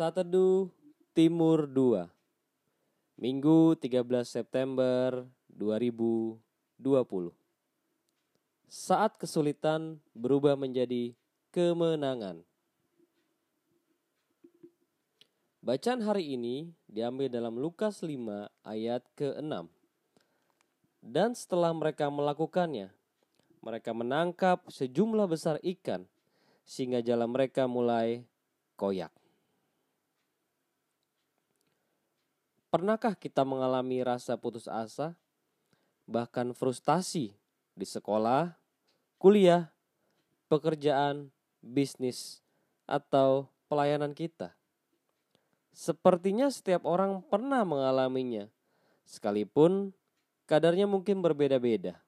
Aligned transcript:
Satedu 0.00 0.72
Timur 1.12 1.68
2 1.68 2.08
Minggu 3.20 3.76
13 3.76 4.00
September 4.24 5.28
2020 5.52 6.40
Saat 8.64 9.20
kesulitan 9.20 10.00
berubah 10.16 10.56
menjadi 10.56 11.12
kemenangan. 11.52 12.40
Bacaan 15.60 16.00
hari 16.00 16.32
ini 16.32 16.72
diambil 16.88 17.28
dalam 17.28 17.60
Lukas 17.60 18.00
5 18.00 18.48
ayat 18.64 19.04
ke-6 19.20 19.68
Dan 21.04 21.36
setelah 21.36 21.76
mereka 21.76 22.08
melakukannya 22.08 22.88
mereka 23.60 23.92
menangkap 23.92 24.64
sejumlah 24.64 25.28
besar 25.28 25.60
ikan 25.60 26.08
sehingga 26.64 27.04
jalan 27.04 27.28
mereka 27.28 27.68
mulai 27.68 28.24
koyak. 28.80 29.19
Pernahkah 32.70 33.18
kita 33.18 33.42
mengalami 33.42 33.98
rasa 34.06 34.38
putus 34.38 34.70
asa, 34.70 35.18
bahkan 36.06 36.54
frustasi 36.54 37.34
di 37.74 37.82
sekolah, 37.82 38.54
kuliah, 39.18 39.74
pekerjaan, 40.46 41.34
bisnis, 41.58 42.38
atau 42.86 43.50
pelayanan 43.66 44.14
kita? 44.14 44.54
Sepertinya 45.74 46.46
setiap 46.46 46.86
orang 46.86 47.18
pernah 47.26 47.66
mengalaminya, 47.66 48.46
sekalipun 49.02 49.90
kadarnya 50.46 50.86
mungkin 50.86 51.26
berbeda-beda. 51.26 51.98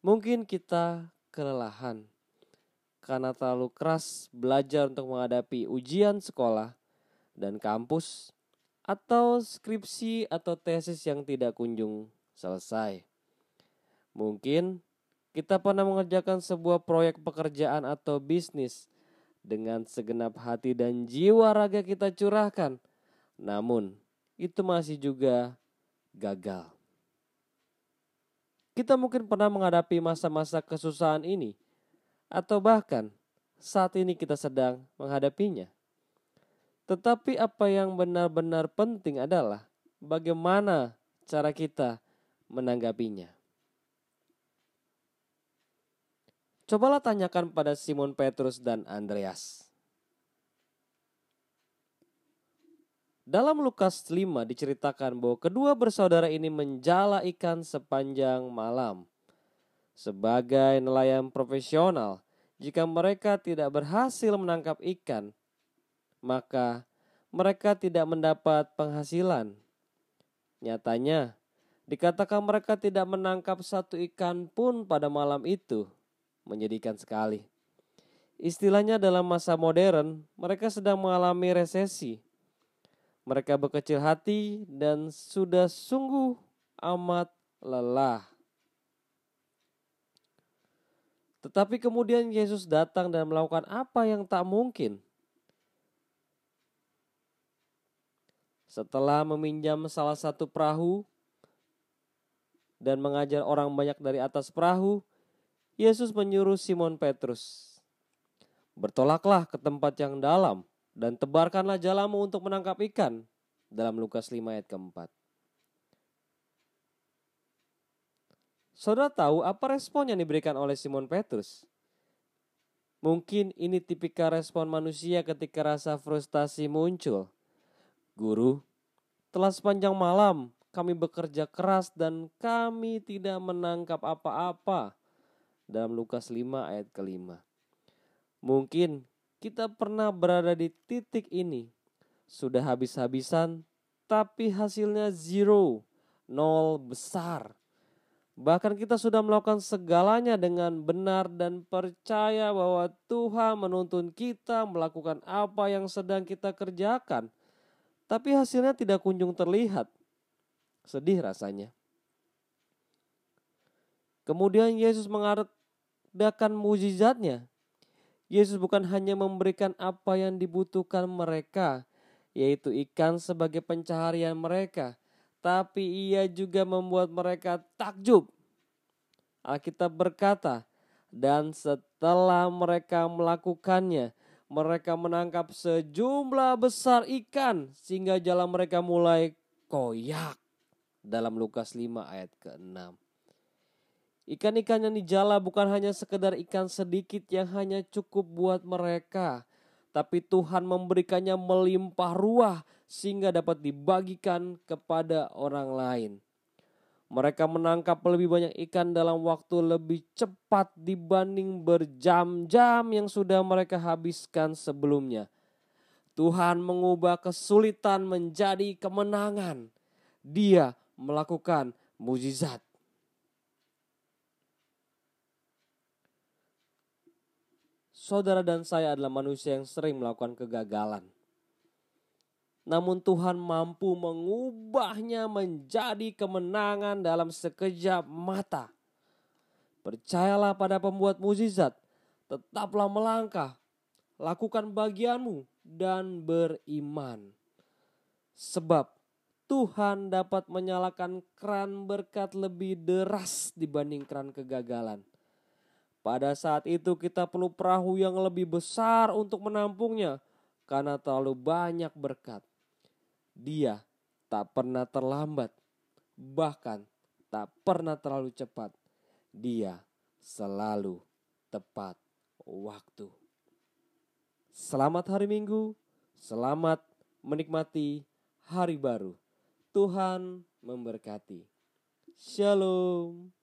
Mungkin 0.00 0.48
kita 0.48 1.12
kelelahan 1.28 2.08
karena 3.04 3.36
terlalu 3.36 3.68
keras 3.76 4.32
belajar 4.32 4.88
untuk 4.88 5.04
menghadapi 5.04 5.68
ujian 5.68 6.16
sekolah 6.16 6.72
dan 7.36 7.60
kampus 7.60 8.32
atau 8.82 9.38
skripsi 9.38 10.26
atau 10.26 10.58
tesis 10.58 11.02
yang 11.06 11.22
tidak 11.22 11.54
kunjung 11.54 12.10
selesai. 12.34 13.06
Mungkin 14.12 14.82
kita 15.32 15.56
pernah 15.56 15.86
mengerjakan 15.86 16.44
sebuah 16.44 16.84
proyek 16.84 17.16
pekerjaan 17.22 17.88
atau 17.88 18.20
bisnis 18.20 18.90
dengan 19.40 19.88
segenap 19.88 20.36
hati 20.38 20.76
dan 20.76 21.08
jiwa 21.08 21.50
raga 21.56 21.80
kita 21.80 22.12
curahkan. 22.12 22.76
Namun, 23.40 23.96
itu 24.36 24.60
masih 24.60 25.00
juga 25.00 25.56
gagal. 26.14 26.68
Kita 28.72 28.96
mungkin 28.96 29.28
pernah 29.28 29.52
menghadapi 29.52 30.00
masa-masa 30.00 30.64
kesusahan 30.64 31.24
ini, 31.24 31.56
atau 32.32 32.56
bahkan 32.56 33.12
saat 33.60 33.92
ini 34.00 34.16
kita 34.16 34.36
sedang 34.36 34.80
menghadapinya. 34.96 35.68
Tetapi 36.90 37.38
apa 37.38 37.70
yang 37.70 37.94
benar-benar 37.94 38.66
penting 38.72 39.22
adalah 39.22 39.66
bagaimana 40.02 40.98
cara 41.24 41.54
kita 41.54 42.02
menanggapinya. 42.50 43.30
Cobalah 46.66 47.04
tanyakan 47.04 47.52
pada 47.52 47.76
Simon 47.76 48.16
Petrus 48.16 48.56
dan 48.56 48.82
Andreas. 48.88 49.68
Dalam 53.22 53.62
Lukas 53.62 54.02
5 54.10 54.42
diceritakan 54.50 55.14
bahwa 55.14 55.38
kedua 55.38 55.78
bersaudara 55.78 56.26
ini 56.26 56.50
menjala 56.50 57.22
ikan 57.30 57.62
sepanjang 57.62 58.50
malam. 58.50 59.06
Sebagai 59.94 60.82
nelayan 60.82 61.30
profesional, 61.30 62.18
jika 62.58 62.82
mereka 62.82 63.38
tidak 63.38 63.70
berhasil 63.70 64.34
menangkap 64.34 64.80
ikan, 64.82 65.30
maka 66.22 66.86
mereka 67.34 67.74
tidak 67.74 68.06
mendapat 68.06 68.70
penghasilan. 68.78 69.52
Nyatanya, 70.62 71.34
dikatakan 71.90 72.38
mereka 72.38 72.78
tidak 72.78 73.04
menangkap 73.04 73.58
satu 73.60 73.98
ikan 73.98 74.46
pun 74.46 74.86
pada 74.86 75.10
malam 75.10 75.42
itu. 75.42 75.90
Menyedihkan 76.46 76.94
sekali. 76.94 77.42
Istilahnya 78.38 78.98
dalam 78.98 79.26
masa 79.26 79.54
modern, 79.58 80.22
mereka 80.34 80.70
sedang 80.70 80.98
mengalami 80.98 81.54
resesi. 81.54 82.18
Mereka 83.22 83.54
berkecil 83.54 84.02
hati 84.02 84.66
dan 84.66 85.10
sudah 85.14 85.70
sungguh 85.70 86.34
amat 86.82 87.30
lelah. 87.62 88.26
Tetapi 91.42 91.78
kemudian 91.78 92.30
Yesus 92.34 92.66
datang 92.66 93.10
dan 93.10 93.26
melakukan 93.26 93.62
apa 93.70 94.06
yang 94.06 94.26
tak 94.26 94.42
mungkin. 94.42 94.98
Setelah 98.72 99.20
meminjam 99.20 99.84
salah 99.84 100.16
satu 100.16 100.48
perahu 100.48 101.04
dan 102.80 102.96
mengajar 103.04 103.44
orang 103.44 103.68
banyak 103.68 104.00
dari 104.00 104.16
atas 104.16 104.48
perahu, 104.48 105.04
Yesus 105.76 106.08
menyuruh 106.08 106.56
Simon 106.56 106.96
Petrus, 106.96 107.76
"Bertolaklah 108.72 109.44
ke 109.44 109.60
tempat 109.60 109.92
yang 110.00 110.24
dalam 110.24 110.64
dan 110.96 111.20
tebarkanlah 111.20 111.76
jalamu 111.76 112.24
untuk 112.24 112.48
menangkap 112.48 112.80
ikan." 112.88 113.28
Dalam 113.68 114.00
Lukas 114.00 114.32
5 114.32 114.56
ayat 114.56 114.64
keempat. 114.64 115.12
Saudara 118.72 119.12
tahu 119.12 119.44
apa 119.44 119.76
respon 119.76 120.08
yang 120.08 120.16
diberikan 120.16 120.56
oleh 120.56 120.80
Simon 120.80 121.04
Petrus? 121.04 121.68
Mungkin 123.04 123.52
ini 123.52 123.84
tipikal 123.84 124.32
respon 124.32 124.64
manusia 124.64 125.20
ketika 125.20 125.60
rasa 125.60 126.00
frustasi 126.00 126.72
muncul. 126.72 127.28
Guru, 128.12 128.60
telah 129.32 129.48
sepanjang 129.48 129.96
malam 129.96 130.52
kami 130.72 130.96
bekerja 130.96 131.44
keras 131.44 131.92
dan 131.92 132.32
kami 132.40 133.00
tidak 133.00 133.36
menangkap 133.40 134.00
apa-apa. 134.00 134.96
Dalam 135.68 135.96
Lukas 135.96 136.28
5 136.28 136.68
ayat 136.68 136.88
kelima. 136.92 137.40
Mungkin 138.44 139.04
kita 139.40 139.68
pernah 139.68 140.12
berada 140.12 140.52
di 140.52 140.72
titik 140.88 141.28
ini. 141.32 141.68
Sudah 142.28 142.64
habis-habisan 142.64 143.64
tapi 144.08 144.52
hasilnya 144.52 145.12
zero, 145.12 145.84
nol 146.28 146.76
besar. 146.80 147.56
Bahkan 148.36 148.80
kita 148.80 148.96
sudah 148.96 149.20
melakukan 149.20 149.60
segalanya 149.60 150.40
dengan 150.40 150.80
benar 150.80 151.28
dan 151.28 151.64
percaya 151.68 152.48
bahwa 152.52 152.88
Tuhan 153.08 153.60
menuntun 153.60 154.08
kita 154.08 154.64
melakukan 154.64 155.20
apa 155.28 155.68
yang 155.68 155.84
sedang 155.84 156.24
kita 156.24 156.56
kerjakan 156.56 157.28
tapi 158.12 158.36
hasilnya 158.36 158.76
tidak 158.76 159.00
kunjung 159.00 159.32
terlihat. 159.32 159.88
Sedih 160.84 161.24
rasanya. 161.24 161.72
Kemudian 164.28 164.76
Yesus 164.76 165.08
mengadakan 165.08 166.52
mujizatnya. 166.52 167.48
Yesus 168.28 168.60
bukan 168.60 168.84
hanya 168.84 169.16
memberikan 169.16 169.72
apa 169.80 170.20
yang 170.20 170.36
dibutuhkan 170.36 171.08
mereka, 171.08 171.88
yaitu 172.36 172.68
ikan 172.84 173.16
sebagai 173.16 173.64
pencaharian 173.64 174.36
mereka, 174.36 174.92
tapi 175.40 176.12
ia 176.12 176.28
juga 176.28 176.68
membuat 176.68 177.08
mereka 177.08 177.64
takjub. 177.80 178.28
Alkitab 179.40 179.88
berkata, 179.88 180.68
dan 181.08 181.56
setelah 181.56 182.48
mereka 182.52 183.08
melakukannya, 183.08 184.12
mereka 184.52 184.92
menangkap 185.00 185.48
sejumlah 185.48 186.60
besar 186.60 187.08
ikan 187.08 187.72
sehingga 187.80 188.20
jalan 188.20 188.52
mereka 188.52 188.84
mulai 188.84 189.32
koyak. 189.72 190.36
Dalam 191.00 191.40
Lukas 191.40 191.72
5 191.72 191.88
ayat 192.04 192.30
ke-6. 192.38 192.94
Ikan-ikan 194.22 194.86
yang 194.86 194.94
dijala 194.94 195.42
bukan 195.42 195.66
hanya 195.66 195.90
sekedar 195.90 196.38
ikan 196.46 196.70
sedikit 196.70 197.26
yang 197.26 197.50
hanya 197.56 197.82
cukup 197.82 198.22
buat 198.22 198.60
mereka. 198.62 199.42
Tapi 199.90 200.22
Tuhan 200.22 200.62
memberikannya 200.62 201.34
melimpah 201.34 202.14
ruah 202.14 202.62
sehingga 202.86 203.34
dapat 203.34 203.58
dibagikan 203.58 204.60
kepada 204.68 205.32
orang 205.34 205.68
lain. 205.74 206.12
Mereka 207.12 207.44
menangkap 207.44 208.00
lebih 208.08 208.32
banyak 208.32 208.56
ikan 208.68 208.96
dalam 208.96 209.20
waktu 209.20 209.60
lebih 209.60 210.00
cepat 210.16 210.72
dibanding 210.72 211.60
berjam-jam 211.60 212.88
yang 212.88 213.04
sudah 213.04 213.44
mereka 213.44 213.76
habiskan 213.76 214.56
sebelumnya. 214.56 215.28
Tuhan 216.16 216.64
mengubah 216.64 217.20
kesulitan 217.20 218.08
menjadi 218.08 218.72
kemenangan. 218.80 219.68
Dia 220.24 220.72
melakukan 220.96 221.76
mujizat. 222.00 222.64
Saudara 227.92 228.40
dan 228.40 228.64
saya 228.64 228.96
adalah 228.96 229.12
manusia 229.12 229.60
yang 229.60 229.68
sering 229.68 230.00
melakukan 230.00 230.32
kegagalan 230.32 231.04
namun 232.62 233.02
Tuhan 233.02 233.34
mampu 233.34 233.98
mengubahnya 233.98 235.26
menjadi 235.26 236.14
kemenangan 236.14 237.02
dalam 237.02 237.34
sekejap 237.34 238.06
mata. 238.06 238.70
Percayalah 239.82 240.54
pada 240.54 240.78
pembuat 240.78 241.18
mukjizat, 241.18 241.74
tetaplah 242.30 242.86
melangkah, 242.86 243.58
lakukan 244.14 244.70
bagianmu, 244.70 245.42
dan 245.66 246.22
beriman. 246.22 247.34
Sebab 248.38 248.90
Tuhan 249.50 250.08
dapat 250.08 250.46
menyalakan 250.46 251.20
keran 251.34 251.90
berkat 251.90 252.32
lebih 252.38 252.78
deras 252.78 253.50
dibanding 253.58 254.06
keran 254.06 254.30
kegagalan. 254.30 255.02
Pada 256.02 256.34
saat 256.34 256.66
itu 256.66 256.98
kita 256.98 257.30
perlu 257.30 257.50
perahu 257.50 257.94
yang 257.94 258.14
lebih 258.18 258.58
besar 258.58 259.14
untuk 259.14 259.46
menampungnya 259.46 260.18
karena 260.66 260.98
terlalu 260.98 261.34
banyak 261.38 261.94
berkat. 261.94 262.42
Dia 263.32 263.80
tak 264.28 264.52
pernah 264.56 264.88
terlambat, 264.88 265.52
bahkan 266.16 266.84
tak 267.32 267.48
pernah 267.64 267.96
terlalu 267.96 268.32
cepat. 268.32 268.72
Dia 269.32 269.80
selalu 270.20 271.00
tepat 271.48 271.96
waktu. 272.44 273.08
Selamat 274.52 275.08
hari 275.08 275.24
Minggu, 275.24 275.72
selamat 276.16 276.84
menikmati 277.24 278.04
hari 278.44 278.76
baru. 278.76 279.16
Tuhan 279.72 280.44
memberkati. 280.60 281.48
Shalom. 282.16 283.41